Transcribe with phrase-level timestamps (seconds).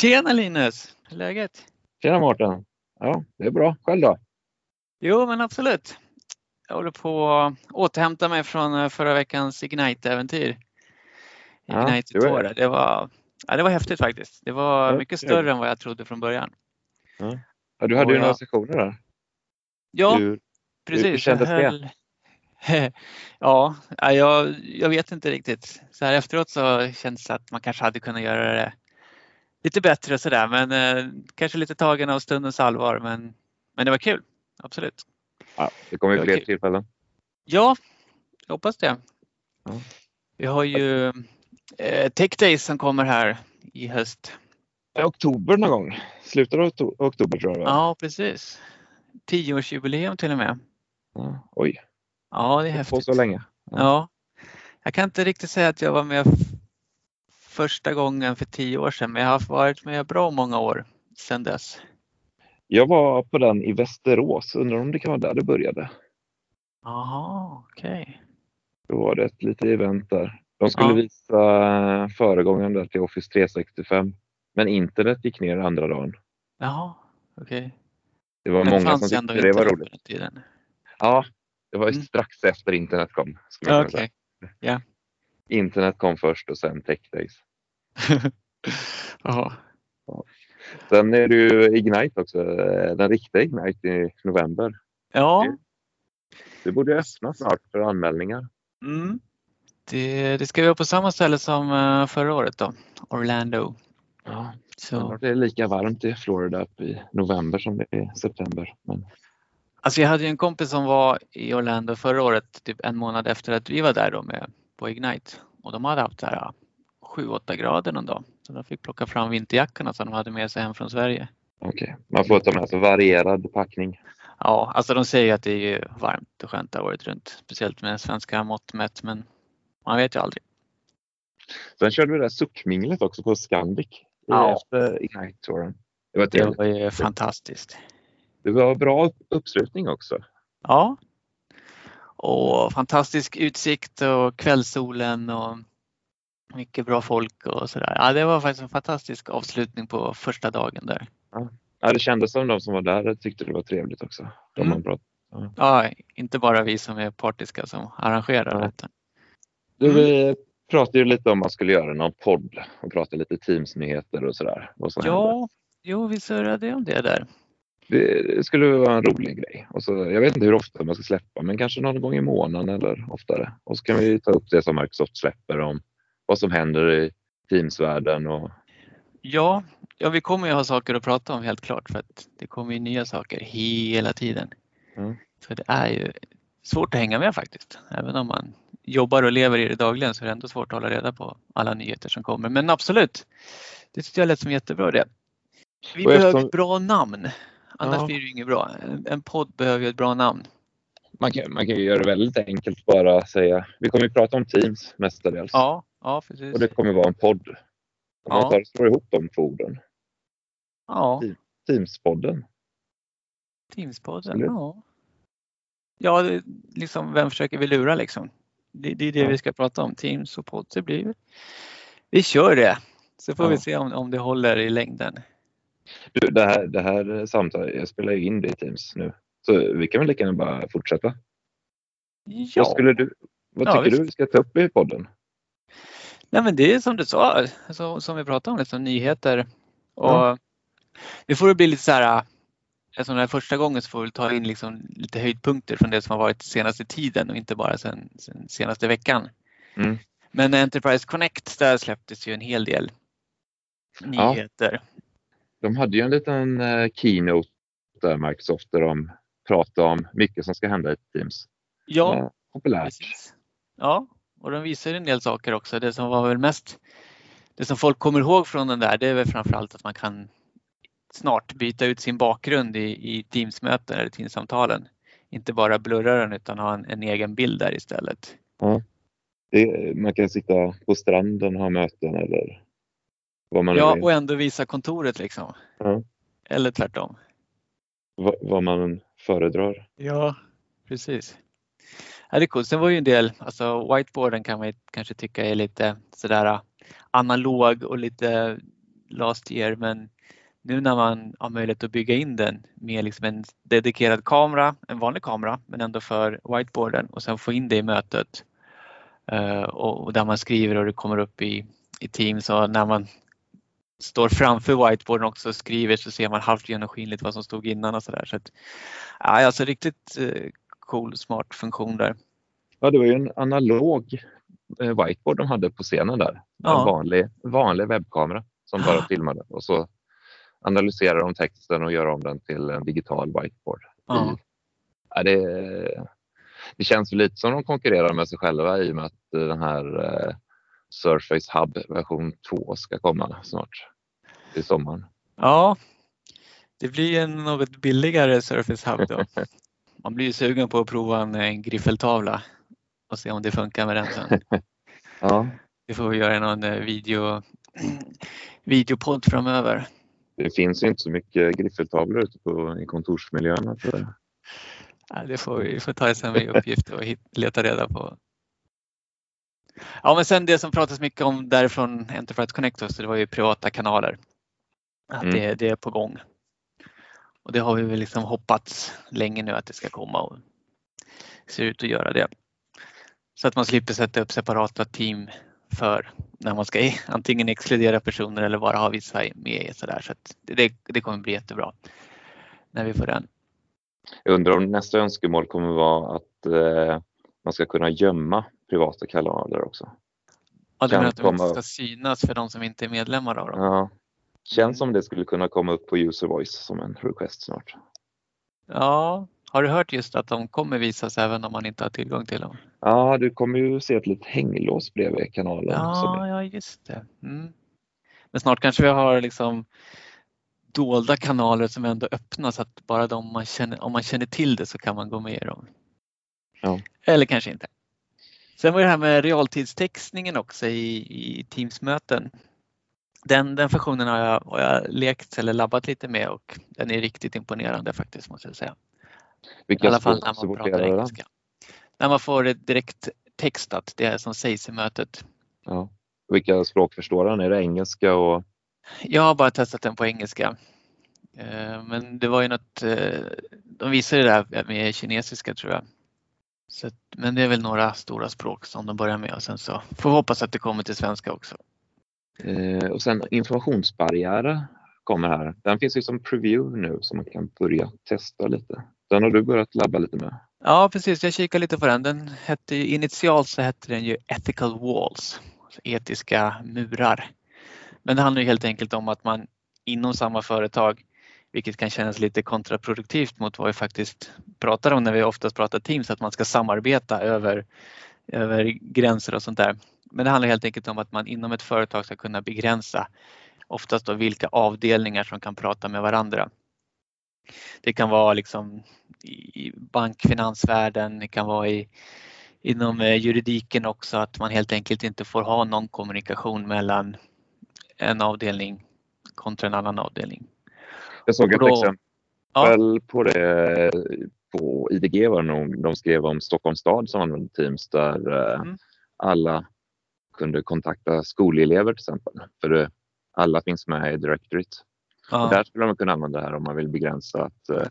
[0.00, 0.96] Tjena Linus!
[1.08, 1.64] Hur är läget?
[2.02, 2.64] Tjena Mårten!
[3.00, 3.76] Ja, det är bra.
[3.82, 4.18] Själv då?
[5.00, 5.98] Jo, men absolut.
[6.68, 10.58] Jag håller på att återhämta mig från eh, förra veckans Ignite-äventyr.
[11.66, 12.54] Ja, Ignite det var- Tour.
[12.54, 13.10] Det var,
[13.46, 14.40] ja, det var häftigt faktiskt.
[14.44, 16.52] Det var Ja, mycket större än vad jag trodde från början.
[17.18, 18.94] Ja, du hade Och ju några jag- sessioner där.
[19.98, 20.38] Ja, Hur,
[20.86, 21.06] precis.
[21.06, 21.90] hur kändes jag det?
[23.38, 25.80] ja, ja, jag, jag vet inte riktigt.
[25.90, 28.72] Så här efteråt så känns det att man kanske hade kunnat göra det
[29.64, 30.48] lite bättre och sådär.
[30.48, 32.98] Men eh, kanske lite tagen av stundens allvar.
[32.98, 33.34] Men,
[33.76, 34.22] men det var kul.
[34.62, 35.02] Absolut.
[35.56, 36.44] ja, det kommer ju Ja, fler okej.
[36.46, 36.86] tillfällen.
[37.44, 37.76] Ja,
[38.46, 38.96] jag hoppas det.
[39.64, 39.80] Ja.
[40.36, 41.06] Vi har ju
[41.78, 43.36] eh, Tech Days som kommer här
[43.72, 44.32] i höst.
[44.98, 45.98] I oktober någon gång.
[46.22, 47.70] Slutet av okto- oktober tror jag det.
[47.70, 48.60] Ja, precis.
[49.24, 50.58] Tioårsjubileum till och med.
[51.14, 51.76] Ja, Oj,
[52.30, 53.04] Ja, det är häftigt.
[53.04, 53.42] så länge.
[53.70, 54.08] Ja.
[54.84, 56.24] Jag kan inte riktigt säga att jag var med
[57.32, 60.84] första gången för tio år sedan, men jag har varit med bra många år
[61.18, 61.78] sedan dess.
[62.66, 64.54] Jag var på den i Västerås.
[64.54, 65.90] Undrar om det kan vara där det började.
[66.84, 68.22] Jaha, okej.
[68.88, 70.40] Då var det ett litet event där.
[70.58, 70.94] De skulle Ja.
[70.94, 74.12] visa föregångaren där till Office 365.
[74.54, 76.12] Men internet gick ner andra dagen.
[76.58, 76.94] Jaha,
[77.40, 77.74] okej.
[78.46, 79.90] Det var Men många fanns som tyckte det var roligt.
[79.90, 80.38] den tiden.
[80.98, 81.24] Ja,
[81.72, 82.02] det var Mm.
[82.02, 83.38] strax efter internet kom.
[83.48, 84.08] skulle säga.
[84.60, 84.80] Okej.
[85.48, 87.32] Internet kom först och sen Tech Days.
[90.88, 92.44] Sen är det ju Ignite också,
[92.96, 94.72] den riktiga Ignite i november.
[95.12, 95.56] Ja,
[96.64, 98.48] Det borde öppna snart för anmälningar.
[98.84, 99.20] mm.
[99.90, 102.72] det, det ska vi vara på samma ställe som eh, förra året då,
[103.08, 103.74] Orlando.
[104.26, 108.10] Ja, Så, det är lika varmt i Florida upp i november som det är i
[108.16, 108.74] september.
[108.82, 109.06] Men,
[109.80, 113.26] alltså jag hade ju en kompis som var i Orlando förra året, typ en månad
[113.26, 115.32] efter att vi var där då med, på Ignite
[115.62, 116.50] och de hade haft så här
[117.16, 118.24] 7-8 grader någon dag.
[118.42, 121.28] Så de fick plocka fram vinterjackorna som de hade med sig hem från Sverige.
[121.58, 121.96] okej.
[122.08, 124.00] Man får ta med sig varierad packning.
[124.38, 127.82] Ja, alltså de säger att det är ju varmt och skönt där året runt, speciellt
[127.82, 129.24] med svenska mått mätt, men
[129.86, 130.42] man vet ju aldrig.
[131.78, 133.86] Sen körde vi det där suckminglet också på Scandic
[134.26, 134.56] Ja.
[134.56, 135.74] efter Ignite-touren.
[136.12, 137.78] Det var Det var ju fantastiskt.
[138.42, 140.18] Det var bra uppslutning också.
[140.62, 140.96] Ja.
[142.16, 145.58] Och fantastisk utsikt och kvällssolen och
[146.54, 147.92] mycket bra folk och sådär.
[147.96, 151.08] Ja, det var faktiskt en fantastisk avslutning på första dagen där.
[151.80, 154.28] Ja, det kändes som de som var där tyckte det var trevligt också.
[154.54, 154.70] De Mm.
[154.70, 155.52] man pratade.
[155.56, 158.88] Ja, inte bara vi som är partiska som arrangerar Ja.
[159.78, 160.36] Du, vi
[160.70, 164.36] pratade ju lite om att man skulle göra någon podd och prata lite Teams-nyheter och
[164.36, 164.70] sådär.
[164.80, 165.06] Händer.
[165.06, 165.48] Ja,
[165.82, 167.26] jo, vi surrade om det där.
[167.88, 169.68] Det skulle vara en rolig grej.
[169.70, 172.20] Och så, jag vet inte hur ofta man ska släppa, men kanske någon gång i
[172.20, 173.52] månaden eller oftare.
[173.64, 175.80] Och så kan vi ta upp det som Microsoft släpper om
[176.26, 177.10] vad som händer i
[177.48, 178.26] Teams-världen.
[178.26, 178.50] Och,
[179.28, 179.62] Ja,
[179.98, 182.72] ja, vi kommer ju ha saker att prata om helt klart för att det kommer
[182.72, 184.48] ju nya saker hela tiden.
[184.96, 185.16] Mm.
[185.46, 186.12] Så det är ju
[186.62, 187.78] svårt att hänga med faktiskt.
[187.90, 188.54] Även om man
[188.86, 191.36] jobbar och lever i det dagligen så är det ändå svårt att hålla reda på
[191.54, 192.48] alla nyheter som kommer.
[192.48, 193.26] Men absolut,
[193.92, 195.04] det tyckte jag lät som jättebra det.
[195.94, 197.28] Vi Och behöver eftersom- ett bra namn.
[197.78, 198.06] Annars Ja.
[198.06, 198.70] blir det inget bra.
[199.06, 200.42] En- podd behöver ju ett bra namn.
[201.20, 203.66] man, kan, man kan ju göra det väldigt enkelt bara säga.
[203.80, 205.50] Vi kommer ju prata om Teams mestadels.
[205.52, 206.54] Ja, ja precis.
[206.54, 207.48] Och det kommer vara en podd.
[207.48, 207.54] Om
[208.28, 208.50] man Ja.
[208.50, 209.78] tar slår ihop de två orden.
[210.88, 211.22] Ja,
[211.70, 212.44] Teams-podden.
[213.74, 214.32] Teamspodden.
[214.36, 214.44] Eller?
[214.46, 214.82] Ja,
[215.98, 216.40] ja
[216.74, 218.30] liksom vem försöker vi lura liksom?
[218.76, 219.94] Det, det är det vi ska prata om.
[219.94, 220.66] Teams och podd.
[220.74, 221.14] Det blir,
[222.10, 222.78] vi kör det.
[223.18, 223.50] Så får Ja.
[223.50, 225.14] vi se om, om det håller i längden.
[226.12, 229.12] Du, det, här, det här samtalet, jag spelar ju in det i Teams nu.
[229.46, 231.14] Så vi kan väl lika gärna bara fortsätta.
[232.24, 233.14] Ja, Vad, skulle du,
[233.54, 233.96] vad Ja, tycker visst.
[233.96, 235.08] du vi ska ta upp i podden?
[236.30, 239.46] Nej, men det är som du sa, så, som vi pratade om, liksom, nyheter.
[239.94, 240.38] Och Ja.
[241.26, 242.22] Det får det bli lite så här,
[242.96, 246.02] eftersom det är första gången så får vi ta in liksom lite höjdpunkter från det
[246.02, 249.28] som har varit senaste tiden och inte bara sen, sen senaste veckan.
[249.76, 249.98] Mm.
[250.30, 252.90] Men Enterprise Connect, där släpptes ju en hel del
[254.00, 254.30] Ja.
[254.32, 254.80] nyheter.
[255.60, 257.48] De hade ju en liten eh, keynote
[258.02, 259.10] där Microsoft där de
[259.48, 261.48] pratade om mycket som ska hända i Teams.
[261.86, 262.84] Ja, Eh, populärt.
[262.84, 263.34] precis.
[263.76, 264.06] Ja,
[264.40, 265.80] och de visar en del saker också.
[265.80, 266.78] Det som var väl mest,
[267.54, 270.28] det som folk kommer ihåg från den där, det är väl framförallt att man kan
[271.16, 272.80] snart byta ut sin bakgrund i,
[273.18, 274.88] i Teams-möten eller Teams-samtalen.
[275.30, 278.36] Inte bara blurra den utan ha en, en egen bild där istället.
[279.50, 282.62] Det, man kan sitta på stranden och ha möten eller
[283.48, 284.02] vad man Ja, vill.
[284.02, 285.52] och ändå visa kontoret liksom.
[285.78, 286.02] Ja.
[286.50, 287.16] Eller tvärtom.
[288.40, 289.88] vad man föredrar.
[289.96, 290.34] Ja,
[290.88, 291.38] precis.
[292.30, 292.66] Ja, det är coolt.
[292.68, 296.60] Sen var ju en del, alltså whiteboarden kan man kanske tycka är lite sådär äh,
[297.10, 298.58] analog och lite
[299.08, 300.08] last year men
[300.68, 304.98] nu när man har möjlighet att bygga in den med liksom en dedikerad kamera, en
[304.98, 308.44] vanlig kamera men ändå för whiteboarden och sen få in det i mötet
[309.32, 311.66] uh, och, där man skriver och det kommer upp i,
[312.00, 313.06] i Teams och när man
[313.98, 317.94] står framför whiteboarden också och skriver så ser man halvt genomskinligt vad som stod innan
[317.94, 318.24] och sådär.
[318.24, 318.52] Så att,
[319.20, 322.16] ja, alltså riktigt uh, cool smart funktion där.
[322.80, 324.22] Ja, det var ju en analog
[324.80, 326.42] eh, whiteboard de hade på scenen där.
[326.56, 326.80] Ja.
[326.80, 329.88] En vanlig, vanlig webbkamera som bara filmade och så
[330.66, 333.82] analyserar de texten och gör om den till en digital whiteboard.
[334.06, 334.38] Ja.
[335.14, 335.38] ja det,
[336.76, 340.04] det känns lite som de konkurrerar med sig själva i och med att den här
[340.04, 340.36] eh,
[340.90, 343.88] Surface Hub version 2 ska komma snart
[344.54, 345.04] i sommaren.
[345.36, 345.76] Ja,
[346.80, 349.24] det blir en något billigare Surface Hub då.
[349.96, 352.42] Man blir ju sugen på att prova en, en griffeltavla
[353.10, 354.40] och se om det funkar med den sen.
[355.20, 355.46] ja.
[355.86, 357.42] Vi får göra någon eh, video,
[358.64, 359.88] videopodd framöver.
[360.36, 363.76] Det finns ju inte så mycket griffeltavlor ute på, i kontorsmiljöerna.
[363.76, 364.14] Tror
[365.08, 367.02] Ja, det får vi får ta som en uppgift och
[367.32, 368.16] leta reda på.
[370.02, 373.26] Ja, men sen det som pratas mycket om därifrån Enterprise Connect också, det var ju
[373.26, 374.18] privata kanaler.
[375.08, 375.34] Att mm.
[375.34, 376.16] det, det är på gång.
[377.42, 380.38] Och det har vi väl liksom hoppats länge nu att det ska komma och
[381.46, 382.28] ser ut att göra det.
[383.34, 385.30] Så att man slipper sätta upp separata team
[385.70, 389.72] för när man ska antingen exkludera personer eller bara ha vissa med.
[389.76, 390.00] Så, där.
[390.00, 391.72] så det, det kommer bli jättebra
[392.70, 393.28] när vi får den.
[394.24, 397.02] Jag undrar om nästa önskemål kommer vara att eh,
[397.44, 399.90] man ska kunna gömma privata kanaler också.
[400.78, 403.46] Ja, du menar att de inte ska synas för de som inte är medlemmar av
[403.46, 403.60] dem?
[403.60, 403.90] Ja,
[404.46, 407.76] Känns som det skulle kunna komma upp på user voice som en request snart.
[408.66, 412.26] Ja, har du hört just att de kommer visas även om man inte har tillgång
[412.26, 412.56] till dem?
[412.80, 415.70] Ja, du kommer ju se ett litet hänglås bredvid kanalen.
[415.70, 417.06] Ja, ja just det.
[417.22, 417.52] Mm.
[418.30, 419.64] Men snart kanske vi har liksom
[420.72, 424.66] dolda kanaler som ändå öppnas att bara de man känner, om man känner till det
[424.66, 425.66] så kan man gå med i dem.
[426.62, 426.80] Ja.
[427.06, 427.66] Eller kanske inte.
[428.56, 432.30] Sen var det här med realtidstextningen också i, i Teams-möten
[433.28, 437.00] den, den funktionen har jag, har jag lekt eller labbat lite med och den är
[437.00, 438.74] riktigt imponerande faktiskt måste jag säga.
[439.66, 441.26] Vilka I alla fall när man pratar engelska.
[441.98, 445.24] När man får det direkt textat, det som sägs i mötet.
[445.64, 445.88] Ja.
[446.28, 447.40] Vilka språk förstår han?
[447.40, 448.14] Är det engelska?
[448.14, 448.44] Och...
[449.02, 450.56] Jag har bara testat den på engelska.
[451.36, 453.20] Eh, men det var ju något, eh,
[453.64, 455.82] de visade det där med kinesiska tror jag.
[456.68, 459.82] Så, men det är väl några stora språk som de börjar med och sen så
[459.98, 461.56] får vi hoppas att det kommer till svenska också.
[462.38, 464.66] Eh, och sen informationsbarriärer
[465.04, 465.54] kommer här.
[465.62, 468.82] Den finns ju som preview nu som man kan börja testa lite.
[469.10, 470.34] Den har du börjat labba lite med.
[470.64, 472.02] Ja precis, jag kikar lite på den.
[472.02, 477.30] Den hette initialt så hette den ju Ethical Walls, alltså etiska murar.
[478.02, 479.46] Men det handlar helt enkelt om att man
[479.84, 481.02] inom samma företag,
[481.52, 485.80] vilket kan kännas lite kontraproduktivt mot vad vi faktiskt pratar om när vi oftast pratar
[485.80, 487.66] Teams, att man ska samarbeta över,
[488.32, 489.76] över gränser och sånt där.
[490.10, 493.08] Men det handlar helt enkelt om att man inom ett företag ska kunna begränsa
[493.66, 496.48] oftast då vilka avdelningar som kan prata med varandra.
[497.80, 498.82] Det kan vara liksom
[499.24, 501.88] i bankfinansvärlden, det kan vara i,
[502.62, 507.16] inom eh, juridiken också att man helt enkelt inte får ha någon kommunikation mellan
[507.96, 508.84] en avdelning
[509.34, 510.46] kontra en annan avdelning.
[511.26, 512.00] Jag såg ett då, exempel
[512.54, 513.00] ja.
[513.06, 513.90] på det
[514.52, 518.60] på IDG var det nog, de skrev om Stockholms stad som använde Teams där eh,
[518.60, 518.78] mm.
[519.16, 519.66] alla
[520.38, 522.32] kunde kontakta skolelever till exempel.
[522.60, 522.90] För
[523.32, 524.84] alla finns med i directoryt.
[525.30, 525.48] Ja.
[525.52, 527.88] Där skulle man kunna använda det här om man vill begränsa att eh,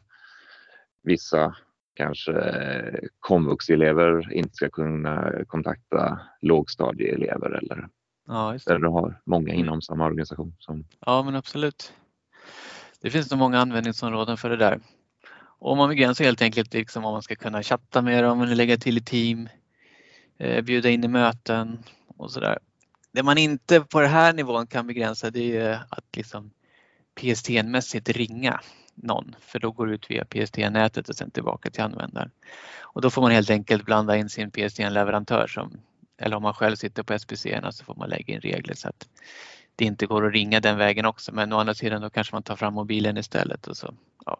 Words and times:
vissa 1.04 1.56
kanske 1.94 2.32
eh, 2.32 3.00
komvuxelever 3.20 4.34
inte 4.34 4.56
ska 4.56 4.70
kunna 4.70 5.32
kontakta 5.48 6.20
lågstadieelever 6.42 7.50
eller 7.50 7.88
ja, 8.28 8.58
där 8.66 8.80
du 8.80 8.88
har 8.88 9.22
många 9.26 9.54
inom 9.54 9.82
samma 9.82 10.06
organisation. 10.06 10.56
Som... 10.60 10.86
Ja 11.00 11.24
men 11.24 11.36
absolut. 11.36 11.94
Det 13.02 13.10
finns 13.10 13.32
nog 13.32 13.40
många 13.40 13.60
användningsområden 13.60 14.38
för 14.38 14.50
det 14.50 14.58
där. 14.58 14.80
Och 15.60 15.78
man 15.78 15.90
begränsar 15.90 16.26
helt 16.26 16.42
enkelt 16.42 16.74
liksom 16.74 17.06
om 17.06 17.14
man 17.14 17.22
ska 17.22 17.36
kunna 17.36 17.64
chatta 17.64 18.02
med 18.02 18.24
dem 18.24 18.42
lägga 18.42 18.78
till 18.78 18.98
i 18.98 19.02
team, 19.02 19.50
eh, 20.38 20.62
bjuda 20.64 20.90
in 20.90 21.04
i 21.04 21.08
möten 21.08 21.84
och 22.18 22.32
sådär. 22.32 22.60
Det 23.12 23.24
man 23.24 23.38
inte 23.38 23.82
på 23.82 24.02
den 24.02 24.10
här 24.10 24.34
nivån 24.34 24.68
kan 24.68 24.88
begränsa 24.88 25.32
det 25.32 25.58
är 25.58 25.80
att 25.90 26.16
liksom 26.16 26.52
PSTN-mässigt 27.16 28.10
ringa 28.10 28.62
någon 28.96 29.36
för 29.40 29.60
då 29.60 29.72
går 29.72 29.88
det 29.88 29.94
ut 29.94 30.12
via 30.12 30.26
PSTN-nätet 30.26 31.10
och 31.10 31.16
sen 31.16 31.32
tillbaka 31.32 31.70
till 31.70 31.84
användaren. 31.84 32.32
Och 32.82 33.02
då 33.02 33.10
får 33.10 33.22
man 33.22 33.32
helt 33.32 33.50
enkelt 33.50 33.86
blanda 33.86 34.18
in 34.18 34.30
sin 34.30 34.52
PSTN-leverantör 34.52 35.48
som 35.48 35.82
eller 36.18 36.36
om 36.36 36.44
man 36.44 36.54
själv 36.54 36.76
sitter 36.76 37.04
på 37.04 37.20
SPC 37.20 37.48
så 37.72 37.84
får 37.84 37.96
man 37.96 38.10
lägga 38.10 38.34
in 38.34 38.42
regler 38.42 38.74
så 38.74 38.90
att 38.90 39.10
det 39.76 39.86
inte 39.86 40.06
går 40.06 40.26
att 40.26 40.34
ringa 40.34 40.60
den 40.60 40.78
vägen 40.78 41.06
också. 41.06 41.32
Men 41.34 41.54
å 41.54 41.58
andra 41.58 41.74
sidan 41.74 42.02
då 42.02 42.10
kanske 42.10 42.36
man 42.36 42.44
tar 42.44 42.56
fram 42.56 42.74
mobilen 42.74 43.18
istället. 43.18 43.68
Och 43.68 43.78
så, 43.78 43.94
ja. 44.26 44.38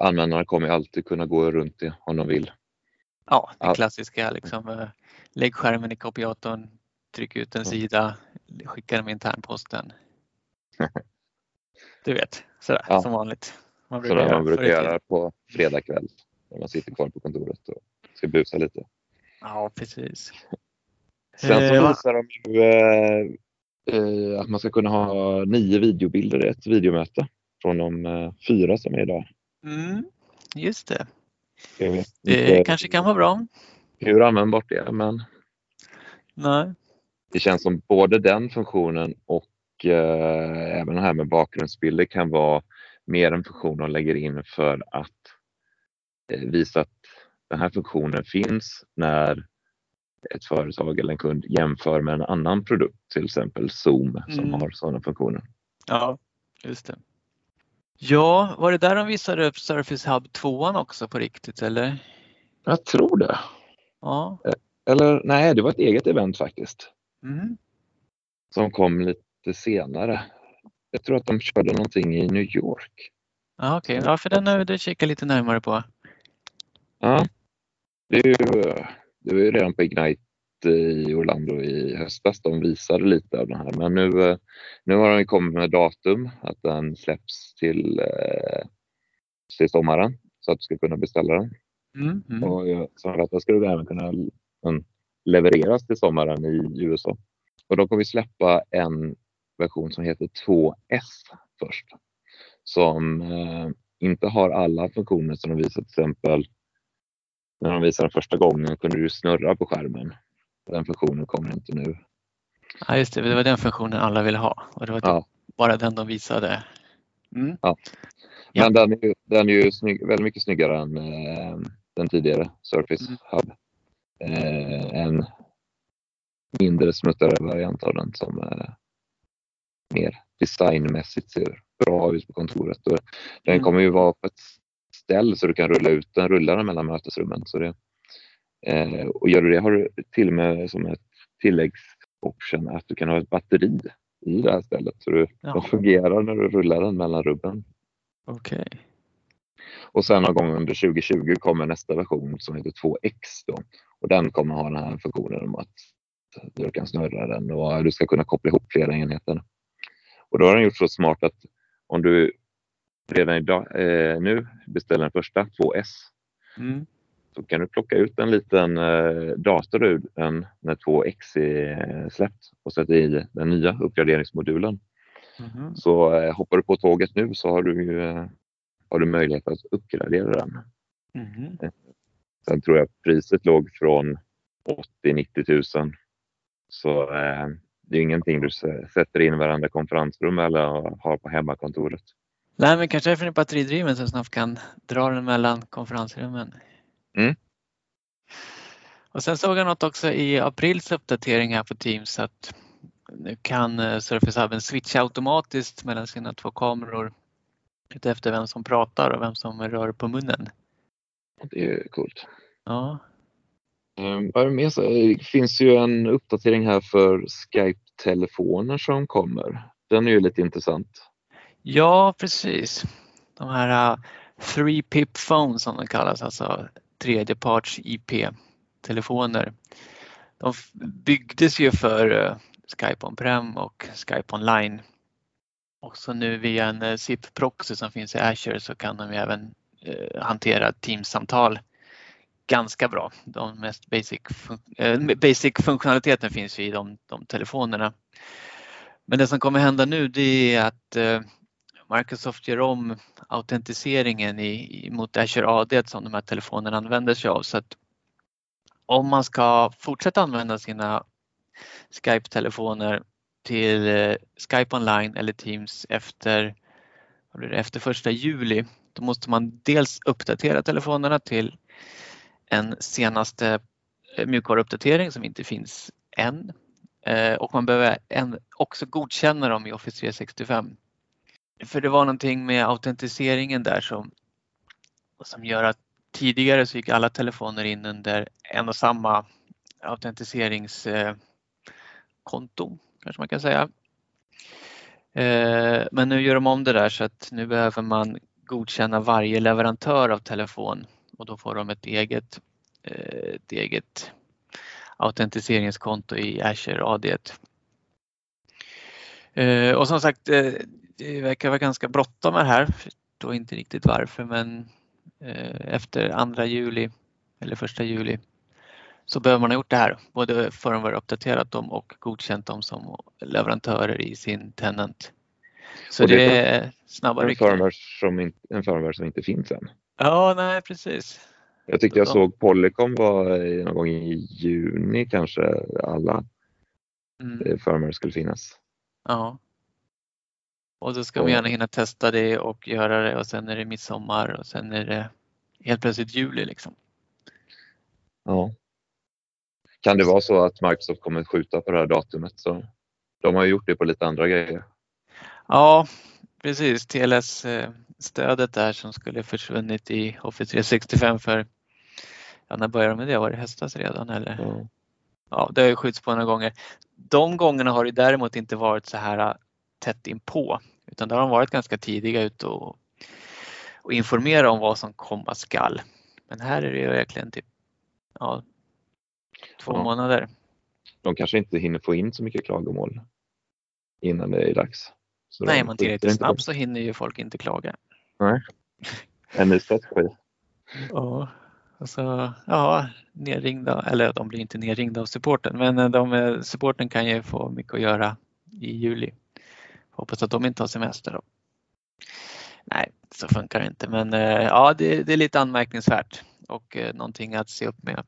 Användarna 0.00 0.44
kommer 0.44 0.68
alltid 0.68 1.04
kunna 1.04 1.26
gå 1.26 1.50
runt 1.50 1.78
det 1.78 1.92
om 2.00 2.16
de 2.16 2.26
vill. 2.26 2.50
Ja, 3.26 3.50
det 3.58 3.74
klassiska 3.74 4.30
liksom, 4.30 4.68
eh, 4.68 4.88
lägg 5.32 5.54
skärmen 5.54 5.92
i 5.92 5.96
kopiatorn, 5.96 6.70
tryck 7.14 7.36
ut 7.36 7.54
en 7.54 7.64
sida, 7.64 8.16
skicka 8.64 8.96
den 8.96 9.04
med 9.04 9.12
internposten. 9.12 9.92
Du 12.04 12.14
vet, 12.14 12.44
sådär 12.60 12.84
ja. 12.88 13.02
som 13.02 13.12
vanligt. 13.12 13.54
Man 13.88 14.02
Sådär 14.02 14.30
man 14.30 14.44
brukar 14.44 14.64
göra 14.64 14.98
på 15.08 15.32
fredag 15.52 15.80
kväll 15.80 16.08
när 16.50 16.58
man 16.58 16.68
sitter 16.68 16.94
kvar 16.94 17.08
på 17.08 17.20
kontoret 17.20 17.68
och 17.68 17.82
ska 18.14 18.28
busa 18.28 18.56
lite. 18.58 18.84
Ja, 19.40 19.70
precis. 19.74 20.32
Sen 21.36 21.68
så 21.68 21.74
Eh, 21.74 21.88
visar 21.88 22.12
de 22.12 22.28
ju 22.50 22.62
eh, 22.62 23.26
eh, 23.96 24.40
att 24.40 24.48
man 24.48 24.60
ska 24.60 24.70
kunna 24.70 24.90
ha 24.90 25.44
nio 25.44 25.78
videobilder 25.78 26.46
i 26.46 26.48
ett 26.48 26.66
videomöte 26.66 27.28
från 27.62 27.78
de 27.78 28.06
eh, 28.06 28.32
fyra 28.48 28.78
som 28.78 28.94
är 28.94 29.02
idag. 29.02 29.28
Mm, 29.64 30.04
just 30.56 30.88
det. 30.88 31.06
Det 32.22 32.66
kanske 32.66 32.88
kan 32.88 33.04
vara 33.04 33.14
bra. 33.14 33.46
hur 33.98 34.22
användbart 34.22 34.68
det 34.68 34.78
är 34.78 34.92
men 34.92 35.22
Nej. 36.34 36.72
det 37.32 37.38
känns 37.38 37.62
som 37.62 37.78
både 37.78 38.18
den 38.18 38.50
funktionen 38.50 39.14
och 39.26 39.46
eh, 39.84 40.80
även 40.80 40.94
det 40.94 41.00
här 41.00 41.14
med 41.14 41.28
bakgrundsbilder 41.28 42.04
kan 42.04 42.30
vara 42.30 42.62
mer 43.04 43.32
en 43.32 43.44
funktion 43.44 43.76
de 43.78 43.90
lägger 43.90 44.14
in 44.14 44.42
för 44.46 44.82
att 44.90 45.10
eh, 46.32 46.40
visa 46.40 46.80
att 46.80 46.88
den 47.50 47.60
här 47.60 47.70
funktionen 47.70 48.24
finns 48.24 48.84
när 48.96 49.46
ett 50.34 50.44
företag 50.44 50.98
eller 51.00 51.12
en 51.12 51.18
kund 51.18 51.44
jämför 51.48 52.00
med 52.00 52.14
en 52.14 52.22
annan 52.22 52.64
produkt, 52.64 52.98
till 53.12 53.24
exempel 53.24 53.70
Zoom 53.70 54.22
som 54.28 54.44
Mm. 54.44 54.60
har 54.60 54.70
sådana 54.70 55.00
funktioner. 55.00 55.42
Ja, 55.86 56.18
just 56.64 56.86
det. 56.86 56.98
Ja, 57.98 58.54
var 58.58 58.72
det 58.72 58.78
där 58.78 58.96
de 58.96 59.06
visade 59.06 59.46
upp 59.46 59.56
Surface 59.58 60.10
Hub 60.10 60.32
2 60.32 60.58
också 60.68 61.08
på 61.08 61.18
riktigt 61.18 61.62
eller? 61.62 61.98
Jag 62.64 62.84
tror 62.84 63.16
det. 63.16 63.38
Ja. 64.00 64.38
Eller 64.86 65.20
nej, 65.24 65.54
det 65.54 65.62
var 65.62 65.70
ett 65.70 65.78
eget 65.78 66.06
event 66.06 66.38
faktiskt 66.38 66.92
Mm. 67.22 67.56
som 68.54 68.70
kom 68.70 69.00
lite 69.00 69.20
senare. 69.54 70.20
Jag 70.90 71.02
tror 71.02 71.16
att 71.16 71.26
de 71.26 71.40
körde 71.40 71.72
någonting 71.72 72.16
i 72.16 72.26
New 72.26 72.56
York. 72.56 73.10
Ja, 73.58 73.78
okej. 73.78 74.00
Ja, 74.04 74.16
för 74.16 74.30
den 74.30 74.46
har 74.46 74.64
du 74.64 74.78
kikat 74.78 75.08
lite 75.08 75.26
närmare 75.26 75.60
på. 75.60 75.82
Ja, 76.98 77.26
det, 78.08 78.16
är 78.18 78.26
ju, 78.26 78.34
det 79.20 79.34
var 79.34 79.40
ju 79.40 79.50
redan 79.50 79.74
på 79.74 79.82
Ignite 79.82 80.68
i 80.68 81.14
Orlando 81.14 81.60
i 81.62 81.96
höstas. 81.96 82.40
De 82.42 82.60
visade 82.60 83.04
lite 83.04 83.38
av 83.40 83.48
den 83.48 83.56
här, 83.56 83.72
men 83.72 83.94
nu, 83.94 84.22
eh, 84.30 84.36
nu 84.84 84.94
har 84.94 85.18
de 85.18 85.24
kommit 85.24 85.54
med 85.54 85.70
datum 85.70 86.30
att 86.42 86.62
den 86.62 86.96
släpps 86.96 87.54
till, 87.54 87.98
eh, 87.98 88.66
till 89.58 89.68
sommaren 89.70 90.18
så 90.40 90.52
att 90.52 90.58
du 90.58 90.62
ska 90.62 90.78
kunna 90.78 90.96
beställa 90.96 91.34
den. 91.34 91.50
Mm. 91.98 92.22
Mm. 92.30 92.44
Och 92.44 92.68
jag- 92.68 92.88
som 92.96 93.14
fattar 93.14 93.38
ska 93.38 93.52
du 93.52 93.66
även 93.66 93.86
kunna 93.86 94.08
mm, 94.66 94.84
levereras 95.24 95.86
till 95.86 95.96
sommaren 95.96 96.44
i 96.44 96.82
USA. 96.84 97.16
Och 97.68 97.76
då 97.76 97.88
kommer 97.88 97.98
vi 97.98 98.04
släppa 98.04 98.62
en 98.70 99.16
version 99.60 99.92
som 99.92 100.04
heter 100.04 100.26
2S 100.46 100.74
först. 101.58 101.86
Som 102.64 103.20
eh, 103.22 103.68
inte 103.98 104.26
har 104.26 104.50
alla 104.50 104.88
funktioner 104.88 105.34
som 105.34 105.50
de 105.50 105.56
visar 105.56 105.70
till 105.70 105.82
exempel 105.82 106.44
när 107.60 107.70
de 107.72 107.82
visade 107.82 108.04
den 108.06 108.10
första 108.12 108.36
gången 108.36 108.76
kunde 108.76 108.98
du 108.98 109.08
snurra 109.08 109.56
på 109.56 109.66
skärmen. 109.66 110.14
Den 110.66 110.84
funktionen 110.84 111.26
kommer 111.26 111.52
inte 111.52 111.74
nu. 111.74 111.96
Ja, 112.88 112.96
just 112.96 113.14
det. 113.14 113.20
Det 113.20 113.34
var 113.34 113.44
den 113.44 113.58
funktionen 113.58 114.00
alla 114.00 114.22
ville 114.22 114.38
ha 114.38 114.62
och 114.74 114.86
det 114.86 114.92
var 114.92 115.00
typ 115.00 115.08
Ja. 115.08 115.26
bara 115.56 115.76
den 115.76 115.94
de 115.94 116.06
visade. 116.06 116.64
Mm. 117.36 117.56
Ja. 117.62 117.76
Men 118.54 118.72
den 118.72 118.92
är 118.92 119.04
ju, 119.04 119.14
den 119.24 119.48
är 119.48 119.52
ju 119.52 119.72
snygg, 119.72 120.06
väldigt 120.06 120.24
mycket 120.24 120.42
snyggare 120.42 120.78
än 120.78 120.96
eh, 120.96 121.58
den 121.94 122.08
tidigare 122.08 122.50
Surface 122.62 123.04
Mm. 123.08 123.18
Hub. 123.30 123.52
Eh, 124.20 125.00
en 125.04 125.24
mindre 126.60 126.92
smuttare 126.92 127.44
variant 127.44 127.82
av 127.82 127.94
den 127.94 128.12
som 128.14 128.38
eh, 128.42 128.70
mer 129.94 130.16
designmässigt 130.40 131.30
ser 131.30 131.60
bra 131.84 132.14
ut 132.14 132.26
på 132.26 132.32
kontoret. 132.32 132.86
Och 132.86 132.98
den 133.44 133.54
Mm. 133.54 133.64
kommer 133.64 133.80
ju 133.80 133.90
vara 133.90 134.12
på 134.12 134.26
ett 134.26 134.40
ställ 134.96 135.36
så 135.36 135.46
du 135.46 135.52
kan 135.54 135.68
rulla 135.68 135.90
ut 135.90 136.08
den, 136.14 136.28
rulla 136.28 136.56
den 136.56 136.66
mellan 136.66 136.86
mötesrummen. 136.86 137.42
Så 137.46 137.58
det, 137.58 137.74
eh, 138.66 139.06
och 139.06 139.28
gör 139.28 139.42
du 139.42 139.50
det 139.50 139.60
har 139.60 139.70
du 139.70 139.88
till 140.14 140.28
och 140.28 140.34
med 140.34 140.70
som 140.70 140.86
ett 140.86 141.00
tilläggsoption 141.42 142.68
att 142.68 142.84
du 142.86 142.94
kan 142.94 143.08
ha 143.08 143.18
ett 143.18 143.30
batteri 143.30 143.78
i 144.26 144.42
det 144.42 144.52
här 144.52 144.62
stället. 144.62 144.94
Så 144.98 145.10
du, 145.10 145.26
Ja. 145.40 145.52
de 145.52 145.62
fungerar 145.62 146.22
när 146.22 146.34
du 146.34 146.48
rullar 146.48 146.80
den 146.82 146.96
mellan 146.96 147.22
rummen. 147.22 147.64
Okej. 148.24 148.66
Och 149.92 150.04
sen 150.04 150.22
någon 150.22 150.34
gång 150.34 150.50
under 150.54 150.74
2020 150.74 151.34
kommer 151.38 151.66
nästa 151.66 151.94
version 151.94 152.36
som 152.40 152.56
heter 152.56 152.70
2X 152.70 153.12
då. 153.46 153.56
Och 154.00 154.08
den 154.08 154.30
kommer 154.30 154.54
ha 154.54 154.64
den 154.70 154.76
här 154.84 154.98
funktionen 154.98 155.42
om 155.42 155.54
att 155.56 155.72
du 156.54 156.70
kan 156.70 156.86
snurra 156.86 157.26
den 157.26 157.50
och 157.50 157.84
du 157.84 157.92
ska 157.92 158.06
kunna 158.06 158.24
koppla 158.24 158.48
ihop 158.48 158.62
flera 158.72 158.94
enheter. 158.96 159.42
Och 160.30 160.38
då 160.38 160.46
har 160.46 160.54
den 160.54 160.64
gjort 160.64 160.76
så 160.76 160.88
smart 160.88 161.22
att 161.22 161.44
om 161.86 162.02
du 162.02 162.32
redan 163.12 163.36
idag, 163.36 163.80
eh, 163.80 164.20
nu 164.20 164.46
beställer 164.66 165.04
den 165.04 165.10
första 165.12 165.44
2S 165.44 165.86
Mm. 166.58 166.86
så 167.34 167.42
kan 167.42 167.60
du 167.60 167.66
plocka 167.66 167.96
ut 167.96 168.18
en 168.18 168.30
liten 168.30 168.78
eh, 168.78 169.34
dator 169.36 169.84
ur 169.84 170.00
den 170.14 170.46
när 170.60 170.74
2X 170.74 171.36
är 171.36 172.08
släppt 172.08 172.50
och 172.62 172.72
sätta 172.72 172.94
i 172.94 173.26
den 173.32 173.50
nya 173.50 173.78
uppgraderingsmodulen. 173.80 174.80
Mhm. 175.38 175.74
Så 175.76 176.14
eh, 176.14 176.34
hoppar 176.36 176.56
du 176.56 176.62
på 176.62 176.76
tåget 176.76 177.14
nu 177.14 177.34
så 177.34 177.50
har 177.50 177.62
du, 177.62 178.02
eh, 178.02 178.26
har 178.88 178.98
du 178.98 179.06
möjlighet 179.06 179.48
att 179.48 179.58
uppgradera 179.70 180.30
den. 180.32 180.58
Mhm. 181.14 181.58
Sen 182.48 182.60
tror 182.60 182.78
jag 182.78 182.88
priset 183.04 183.46
låg 183.46 183.70
från 183.72 184.18
80-90 185.04 185.78
000. 185.78 185.92
Så 186.68 187.14
eh, 187.14 187.48
det 187.90 187.98
är 187.98 188.02
ingenting 188.02 188.40
du 188.40 188.50
sätter 188.94 189.20
in 189.20 189.34
i 189.34 189.36
varandra 189.36 189.68
konferensrum 189.68 190.38
eller 190.38 190.60
har 191.00 191.16
på 191.16 191.28
hemmakontoret. 191.28 192.02
Nej, 192.56 192.76
men 192.76 192.88
kanske 192.88 193.10
är 193.10 193.16
för 193.16 193.30
batteridriven 193.30 193.96
så 193.96 194.06
snabbt 194.06 194.30
kan 194.30 194.58
dra 194.86 195.10
den 195.10 195.24
mellan 195.24 195.62
konferensrummen. 195.62 196.54
Mm. 197.16 197.34
Och 199.12 199.22
sen 199.22 199.36
såg 199.36 199.58
jag 199.58 199.66
något 199.66 199.82
också 199.82 200.12
i 200.12 200.40
aprils 200.40 200.92
uppdatering 200.92 201.54
här 201.54 201.62
på 201.62 201.74
Teams 201.74 202.18
att 202.18 202.54
nu 203.12 203.36
kan 203.42 203.78
eh, 203.78 203.98
Surface 203.98 204.40
Hubben 204.40 204.60
switcha 204.60 205.00
automatiskt 205.00 205.84
mellan 205.84 206.06
sina 206.06 206.34
två 206.34 206.50
kameror 206.50 207.12
efter 208.04 208.32
vem 208.32 208.46
som 208.46 208.64
pratar 208.64 209.10
och 209.10 209.22
vem 209.22 209.34
som 209.34 209.62
rör 209.62 209.92
på 209.92 210.08
munnen. 210.08 210.48
Det 211.42 211.64
är 211.64 211.88
coolt. 211.88 212.26
Ja, 212.64 212.98
Ehm, 214.00 214.30
vad 214.34 214.42
är 214.42 214.48
det 214.48 214.54
mer? 214.54 214.72
Det 214.76 215.12
eh, 215.12 215.18
finns 215.18 215.60
ju 215.60 215.76
en 215.76 216.06
uppdatering 216.06 216.66
här 216.66 216.80
för 216.80 217.24
Skype-telefoner 217.28 218.78
som 218.78 219.06
kommer. 219.06 219.62
Den 219.90 220.06
är 220.06 220.10
ju 220.10 220.20
lite 220.20 220.40
intressant. 220.40 220.88
ja 221.62 222.14
precis. 222.18 222.84
De 223.38 223.48
här 223.48 223.92
uh, 223.92 223.98
three 224.54 224.82
pip 224.82 225.18
phones 225.28 225.62
som 225.62 225.76
de 225.76 225.86
kallas, 225.86 226.22
alltså 226.22 226.68
tredjeparts 226.98 227.80
IP-telefoner. 227.84 229.52
De 230.38 230.52
byggdes 231.04 231.60
ju 231.60 231.70
för 231.70 232.10
uh, 232.10 232.36
Skype 232.78 233.06
on-prem 233.06 233.56
och 233.56 233.88
Skype 233.94 234.34
online. 234.34 234.82
Och 235.80 235.96
så 235.96 236.12
nu 236.12 236.36
via 236.36 236.66
en 236.66 236.82
uh, 236.82 236.96
SIP-proxy 236.96 237.76
som 237.76 237.92
finns 237.92 238.14
i 238.14 238.18
Azure 238.18 238.60
så 238.60 238.74
kan 238.74 238.96
de 238.96 239.12
ju 239.12 239.18
även 239.18 239.54
hantera 240.18 240.72
Teams-samtal 240.72 241.58
ganska 242.50 242.88
bra. 242.88 243.12
De 243.24 243.60
mest 243.60 243.90
basic, 243.90 244.20
fun 244.30 244.58
eh, 244.76 244.98
basic 244.98 245.52
funktionaliteten 245.64 246.30
finns 246.30 246.58
ju 246.58 246.64
i 246.64 246.70
de, 246.70 246.98
de 247.06 247.26
telefonerna. 247.26 247.92
Men 249.06 249.18
det 249.18 249.26
som 249.26 249.40
kommer 249.40 249.58
hända 249.60 249.84
nu 249.84 250.08
det 250.08 250.54
är 250.54 250.64
att 250.64 250.96
eh, 250.96 251.20
Microsoft 251.96 252.48
gör 252.48 252.60
om 252.60 252.96
autentiseringen 253.28 254.38
i, 254.38 254.86
i, 254.86 254.90
mot 254.90 255.16
Azure 255.16 255.46
AD 255.46 255.82
som 255.86 256.04
de 256.04 256.14
här 256.14 256.20
telefonerna 256.20 256.76
använder 256.76 257.14
sig 257.14 257.30
av. 257.30 257.42
Så 257.42 257.58
att 257.58 257.76
om 258.86 259.08
man 259.08 259.24
ska 259.24 259.70
fortsätta 259.78 260.22
använda 260.22 260.58
sina 260.58 261.04
Skype-telefoner 261.90 263.02
till 263.42 263.88
eh, 263.88 264.14
Skype 264.50 264.76
online 264.76 265.16
eller 265.16 265.32
Teams 265.32 265.86
efter, 265.88 266.54
vad 267.32 267.40
blir 267.40 267.48
det, 267.48 267.56
efter 267.56 267.80
första 267.80 268.10
juli, 268.10 268.64
då 268.92 269.02
måste 269.02 269.30
man 269.30 269.60
dels 269.62 269.98
uppdatera 270.04 270.62
telefonerna 270.62 271.18
till 271.18 271.56
en 272.50 272.76
senaste 272.80 273.58
eh, 274.16 274.26
mjukvaruuppdatering 274.26 275.12
som 275.12 275.24
inte 275.24 275.44
finns 275.44 275.90
än. 276.16 276.52
Eh, 277.06 277.34
och 277.34 277.54
man 277.54 277.66
behöver 277.66 277.98
också 278.56 278.86
godkänna 278.86 279.48
dem 279.48 279.66
i 279.66 279.72
Office 279.72 280.00
365. 280.00 280.76
För 281.64 281.80
det 281.80 281.88
var 281.88 282.04
någonting 282.04 282.46
med 282.46 282.66
autentiseringen 282.66 283.62
där 283.62 283.80
som, 283.80 284.10
som 285.24 285.44
gör 285.44 285.64
att 285.64 285.78
tidigare 286.12 286.66
så 286.66 286.76
gick 286.76 286.88
alla 286.88 287.10
telefoner 287.10 287.64
in 287.64 287.86
under 287.86 288.28
en 288.42 288.68
och 288.68 288.76
samma 288.76 289.26
autentiseringskonto 289.80 291.18
eh, 292.66 292.76
kanske 293.02 293.20
man 293.20 293.28
kan 293.28 293.40
säga. 293.40 293.68
Men 295.92 296.08
nu 296.08 296.20
gör 296.20 296.34
de 296.34 296.46
om 296.46 296.64
det 296.64 296.72
där 296.72 296.88
så 296.88 297.04
att 297.04 297.28
nu 297.32 297.46
behöver 297.46 297.82
man 297.82 298.18
godkänna 298.44 299.00
varje 299.00 299.40
leverantör 299.40 300.08
av 300.08 300.18
telefon 300.18 300.86
och 301.20 301.26
då 301.26 301.36
får 301.36 301.54
de 301.54 301.70
ett 301.70 301.86
eget, 301.86 302.40
eh, 302.82 303.34
ett 303.34 303.52
eget 303.52 304.12
autentiseringskonto 304.96 306.16
i 306.16 306.42
Azure 306.42 306.84
AD. 306.84 307.16
Eh, 309.34 309.74
Och 309.74 309.88
som 309.88 310.00
sagt, 310.00 310.28
eh, 310.28 310.52
det 310.96 311.20
verkar 311.20 311.48
vara 311.48 311.58
ganska 311.58 311.88
bråttom 311.88 312.34
med 312.34 312.44
det 312.44 312.48
här. 312.48 312.68
och 313.24 313.34
inte 313.34 313.56
riktigt 313.56 313.86
varför 313.86 314.24
men 314.24 314.68
efter 315.64 316.10
andra 316.10 316.46
juli 316.46 316.90
eller 317.40 317.56
första 317.56 317.84
juli 317.84 318.18
så 319.06 319.20
behöver 319.20 319.40
man 319.40 319.50
ha 319.50 319.54
gjort 319.54 319.70
det 319.70 319.76
här, 319.76 319.98
både 320.12 320.50
firmware 320.50 320.96
uppdaterat 320.96 321.50
dem 321.50 321.72
och 321.72 321.94
godkänt 321.98 322.46
dem 322.46 322.62
som 322.62 322.96
leverantörer 323.20 324.00
i 324.00 324.16
sin 324.16 324.52
tenant. 324.52 325.12
Så 325.90 326.06
det, 326.06 326.16
det, 326.16 326.36
är 326.36 326.72
snabba 326.86 327.22
en 327.22 327.36
firmware, 327.36 327.70
som 328.00 328.20
in, 328.20 328.32
en 328.50 328.62
firmware 328.62 328.94
som 328.94 329.04
inte 329.06 329.22
finns 329.22 329.50
än. 329.50 329.70
Ja, 330.02 330.34
nej 330.36 330.62
precis. 330.62 331.20
Jag 331.66 331.80
tyckte 331.80 331.98
jag 331.98 332.08
såg 332.08 332.38
Polycom 332.38 332.94
var 332.94 333.38
någon 333.64 333.74
gång 333.74 333.88
i 333.88 334.14
juni 334.14 335.06
kanske 335.06 335.42
alla 335.82 336.24
mm. 337.22 337.46
Eh, 337.46 337.58
firmware 337.58 337.92
skulle 337.92 338.12
finnas. 338.12 338.58
Ja. 339.08 339.38
Och 340.78 340.94
då 340.94 341.04
ska 341.04 341.22
man 341.22 341.30
gärna 341.30 341.48
hinna 341.48 341.68
testa 341.68 342.10
det 342.10 342.38
och 342.38 342.68
göra 342.68 343.02
det 343.02 343.16
och 343.16 343.26
sen 343.26 343.48
är 343.48 343.56
det 343.56 343.64
midsommar 343.64 344.36
och 344.38 344.46
sen 344.46 344.72
är 344.72 344.84
det 344.84 345.10
helt 345.64 345.82
plötsligt 345.82 346.14
juli 346.14 346.44
liksom. 346.44 346.74
Ja. 348.24 348.50
Kan 349.80 349.96
det 349.96 350.04
vara 350.04 350.20
så 350.20 350.44
att 350.44 350.62
Microsoft 350.62 351.00
kommer 351.00 351.24
skjuta 351.24 351.60
på 351.60 351.70
det 351.70 351.78
här 351.78 351.86
datumet? 351.86 352.32
Så 352.36 352.62
de 353.22 353.34
har 353.34 353.44
ju 353.44 353.50
gjort 353.50 353.66
det 353.66 353.76
på 353.76 353.84
lite 353.84 354.06
andra 354.06 354.28
grejer. 354.28 354.64
Ja, 355.48 355.86
precis. 356.42 356.86
TLS-stödet 358.00 358.52
där 358.52 358.72
som 358.72 358.92
skulle 358.92 359.22
försvunnit 359.22 359.90
i 359.90 360.18
Office 360.22 360.50
365 360.50 361.18
för, 361.18 361.46
ja 362.48 362.56
när 362.56 362.68
började 362.68 362.92
de 362.92 362.96
med 362.96 363.08
det? 363.08 363.18
Var 363.18 363.30
det 363.30 363.36
höstas 363.36 363.76
redan 363.76 364.08
eller? 364.08 364.36
Ja. 364.40 364.66
ja, 365.30 365.50
det 365.54 365.60
har 365.60 365.68
ju 365.68 365.76
skjuts 365.76 366.00
på 366.00 366.10
några 366.10 366.24
gånger. 366.24 366.52
De 366.96 367.36
gångerna 367.36 367.70
har 367.70 367.84
det 367.84 367.90
däremot 367.90 368.36
inte 368.36 368.56
varit 368.56 368.86
så 368.86 368.96
här 368.96 369.18
äh, 369.18 369.34
tätt 369.78 370.06
inpå 370.06 370.60
utan 370.86 371.08
där 371.08 371.16
har 371.16 371.22
de 371.22 371.30
varit 371.30 371.50
ganska 371.50 371.78
tidiga 371.78 372.22
ute 372.22 372.46
och, 372.46 372.78
och 373.82 373.92
informera 373.92 374.50
om 374.50 374.58
vad 374.58 374.78
som 374.78 374.92
komma 374.92 375.34
skall. 375.34 375.80
Men 376.28 376.40
här 376.40 376.62
är 376.62 376.72
det 376.72 376.78
ju 376.78 376.88
verkligen 376.88 377.30
typ 377.30 377.46
ja, 378.20 378.42
två 379.60 379.72
ja. 379.72 379.82
månader. 379.82 380.28
De 381.02 381.14
kanske 381.14 381.38
inte 381.38 381.58
hinner 381.58 381.78
få 381.78 381.94
in 381.94 382.12
så 382.12 382.22
mycket 382.22 382.44
klagomål 382.44 383.00
innan 384.00 384.30
det 384.30 384.50
är 384.50 384.54
dags. 384.54 384.92
Så 385.28 385.44
Nej, 385.44 385.64
man 385.64 385.76
tillräckligt 385.76 386.16
snabbt 386.16 386.42
så 386.42 386.52
hinner 386.52 386.80
ju 386.80 386.92
folk 386.92 387.18
inte 387.18 387.38
klaga. 387.38 387.76
Nej, 388.20 388.40
en 389.32 389.48
ny 389.48 389.60
strategi. 389.60 390.08
Ja, 390.90 391.28
alltså, 391.78 392.32
ja, 392.46 392.88
nerringda, 393.12 393.84
eller 393.90 394.12
de 394.12 394.28
blir 394.28 394.40
inte 394.40 394.58
nerringda 394.58 395.00
av 395.00 395.06
supporten, 395.06 395.58
men 395.58 395.78
eh, 395.78 395.88
de, 395.88 396.12
eh, 396.12 396.40
supporten 396.40 396.88
kan 396.88 397.06
ju 397.06 397.22
få 397.22 397.48
mycket 397.48 397.74
att 397.74 397.80
göra 397.80 398.16
i 398.60 398.76
juli. 398.76 399.14
Hoppas 399.90 400.22
att 400.22 400.30
de 400.30 400.46
inte 400.46 400.62
har 400.62 400.68
semester 400.68 401.12
då. 401.12 401.22
Nej, 402.64 402.92
så 403.14 403.28
funkar 403.28 403.60
det 403.60 403.66
inte, 403.66 403.88
men 403.88 404.14
eh, 404.14 404.42
ja, 404.42 404.74
det, 404.78 405.02
det 405.02 405.12
är 405.12 405.16
lite 405.16 405.40
anmärkningsvärt 405.40 406.22
och 406.48 406.76
eh, 406.76 406.94
någonting 406.94 407.34
att 407.34 407.50
se 407.50 407.66
upp 407.66 407.82
med. 407.82 408.04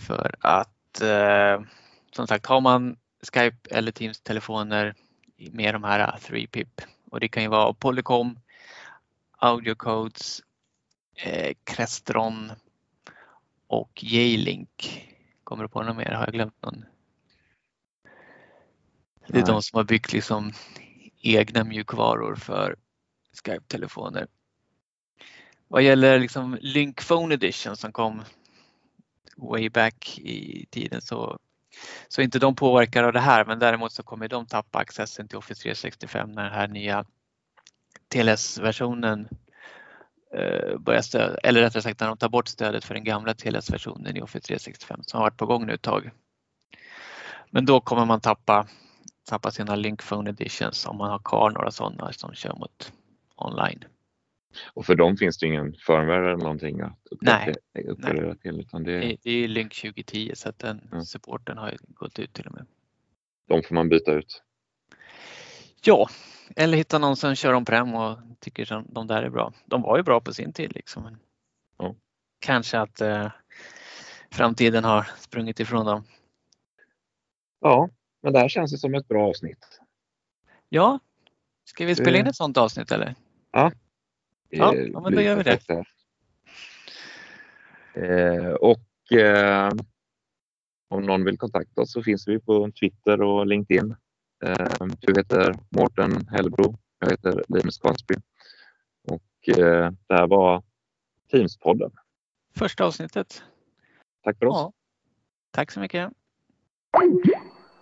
För 0.00 0.34
att 0.40 1.00
eh, 1.00 1.66
som 2.14 2.26
sagt, 2.26 2.46
har 2.46 2.60
man 2.60 2.96
Skype 3.32 3.56
eller 3.70 3.92
Teams 3.92 4.20
telefoner 4.20 4.94
med 5.36 5.74
de 5.74 5.84
här 5.84 6.18
3PIP 6.18 6.66
och 7.10 7.20
det 7.20 7.28
kan 7.28 7.42
ju 7.42 7.48
vara 7.48 7.72
Polycom, 7.72 8.38
Audiocodes, 9.42 10.42
eh, 11.14 11.54
Crestron 11.64 12.52
och 13.66 14.04
J-Link. 14.04 15.06
Kommer 15.44 15.62
du 15.62 15.68
på 15.68 15.82
något 15.82 15.96
mer? 15.96 16.12
Har 16.12 16.24
jag 16.24 16.32
glömt 16.32 16.62
någon? 16.62 16.84
Det 19.26 19.38
är 19.38 19.42
Nej. 19.42 19.44
de 19.46 19.62
som 19.62 19.76
har 19.76 19.84
byggt 19.84 20.12
liksom 20.12 20.52
egna 21.22 21.64
mjukvaror 21.64 22.34
för 22.36 22.76
Skype-telefoner. 23.44 24.26
Vad 25.68 25.82
gäller 25.82 26.18
liksom 26.18 26.58
Link 26.60 27.08
Phone 27.08 27.34
Edition 27.34 27.76
som 27.76 27.92
kom 27.92 28.22
way 29.36 29.68
back 29.68 30.18
i 30.18 30.66
tiden 30.70 31.02
så, 31.02 31.38
så 32.08 32.22
inte 32.22 32.38
de 32.38 32.54
påverkade 32.54 33.06
av 33.06 33.12
det 33.12 33.20
här 33.20 33.44
men 33.44 33.58
däremot 33.58 33.92
så 33.92 34.02
kommer 34.02 34.28
de 34.28 34.46
tappa 34.46 34.78
accessen 34.78 35.28
till 35.28 35.38
Office 35.38 35.62
365 35.62 36.32
när 36.32 36.44
den 36.44 36.52
här 36.52 36.68
nya 36.68 37.04
TLS-versionen 38.10 39.28
eh, 40.34 40.78
börjar 40.78 41.02
stöd, 41.02 41.38
eller 41.42 41.60
rättare 41.60 41.82
sagt 41.82 42.00
när 42.00 42.08
de 42.08 42.16
tar 42.16 42.28
bort 42.28 42.48
stödet 42.48 42.84
för 42.84 42.94
den 42.94 43.04
gamla 43.04 43.34
TLS-versionen 43.34 44.16
i 44.16 44.22
Office 44.22 44.46
365 44.46 45.00
som 45.02 45.18
har 45.18 45.26
varit 45.26 45.36
på 45.36 45.46
gång 45.46 45.66
nu 45.66 45.72
ett 45.72 45.82
tag. 45.82 46.10
Men 47.50 47.66
då 47.66 47.80
kommer 47.80 48.04
man 48.04 48.20
tappa, 48.20 48.66
tappa 49.28 49.50
sina 49.50 49.76
Link 49.76 50.08
Phone 50.08 50.30
Editions 50.30 50.86
om 50.86 50.96
man 50.96 51.10
har 51.10 51.18
kvar 51.18 51.50
några 51.50 51.70
sådana 51.70 52.12
som 52.12 52.34
kör 52.34 52.54
mot 52.54 52.92
online. 53.36 53.84
Och 54.74 54.86
för 54.86 54.94
dem 54.94 55.16
finns 55.16 55.38
det 55.38 55.46
ingen 55.46 55.72
firmware 55.72 56.32
eller 56.32 56.44
någonting 56.44 56.80
att 56.80 56.98
uppgradera 57.88 58.34
till? 58.34 58.60
Utan 58.60 58.84
det... 58.84 59.00
Det, 59.00 59.16
det 59.22 59.30
är 59.30 59.48
Link 59.48 59.74
2010 59.74 60.32
så 60.34 60.48
att 60.48 60.58
den 60.58 60.88
ja. 60.92 61.04
supporten 61.04 61.58
har 61.58 61.76
gått 61.88 62.18
ut 62.18 62.32
till 62.32 62.46
och 62.46 62.52
med. 62.52 62.66
De 63.48 63.62
får 63.62 63.74
man 63.74 63.88
byta 63.88 64.12
ut? 64.12 64.42
Ja, 65.82 66.08
eller 66.56 66.78
hitta 66.78 66.98
någon 66.98 67.16
som 67.16 67.34
kör 67.34 67.52
om 67.52 67.94
och 67.94 68.18
tycker 68.40 68.72
att 68.72 68.84
de 68.88 69.06
där 69.06 69.22
är 69.22 69.30
bra. 69.30 69.52
De 69.66 69.82
var 69.82 69.96
ju 69.96 70.02
bra 70.02 70.20
på 70.20 70.32
sin 70.32 70.52
tid 70.52 70.72
liksom. 70.74 71.18
Ja. 71.78 71.94
Kanske 72.38 72.78
att 72.78 73.00
eh, 73.00 73.30
framtiden 74.30 74.84
har 74.84 75.10
sprungit 75.18 75.60
ifrån 75.60 75.86
dem. 75.86 76.04
Ja, 77.60 77.88
men 78.22 78.32
det 78.32 78.38
här 78.38 78.48
känns 78.48 78.72
ju 78.72 78.76
som 78.76 78.94
ett 78.94 79.08
bra 79.08 79.28
avsnitt. 79.28 79.80
Ja, 80.68 80.98
ska 81.64 81.86
vi 81.86 81.94
spela 81.94 82.18
in 82.18 82.26
ett 82.26 82.36
sådant 82.36 82.56
avsnitt 82.56 82.92
eller? 82.92 83.14
Ja, 83.50 83.72
Ja, 84.50 84.74
ja 84.74 85.00
men 85.00 85.14
då 85.14 85.20
gör 85.20 85.36
vi 85.36 85.42
det. 85.42 85.84
Eh, 87.94 88.52
och 88.52 89.12
eh, 89.12 89.70
om 90.88 91.02
någon 91.02 91.24
vill 91.24 91.38
kontakta 91.38 91.80
oss 91.80 91.92
så 91.92 92.02
finns 92.02 92.28
vi 92.28 92.40
på 92.40 92.70
Twitter 92.80 93.22
och 93.22 93.46
LinkedIn. 93.46 93.96
Du 95.00 95.14
heter 95.16 95.58
Mårten 95.68 96.28
Hellbro. 96.28 96.78
Jag 96.98 97.10
heter 97.10 97.44
Linus 97.48 97.78
Karlsby. 97.78 98.14
Och 99.08 99.58
eh, 99.58 99.92
det 100.06 100.14
här 100.14 100.26
var 100.26 100.62
Teamspodden. 101.30 101.90
Första 102.56 102.84
avsnittet. 102.84 103.42
Tack 104.24 104.38
för 104.38 104.46
oss. 104.46 104.56
Ja. 104.56 104.72
Tack 105.50 105.70
så 105.70 105.80
mycket. 105.80 106.12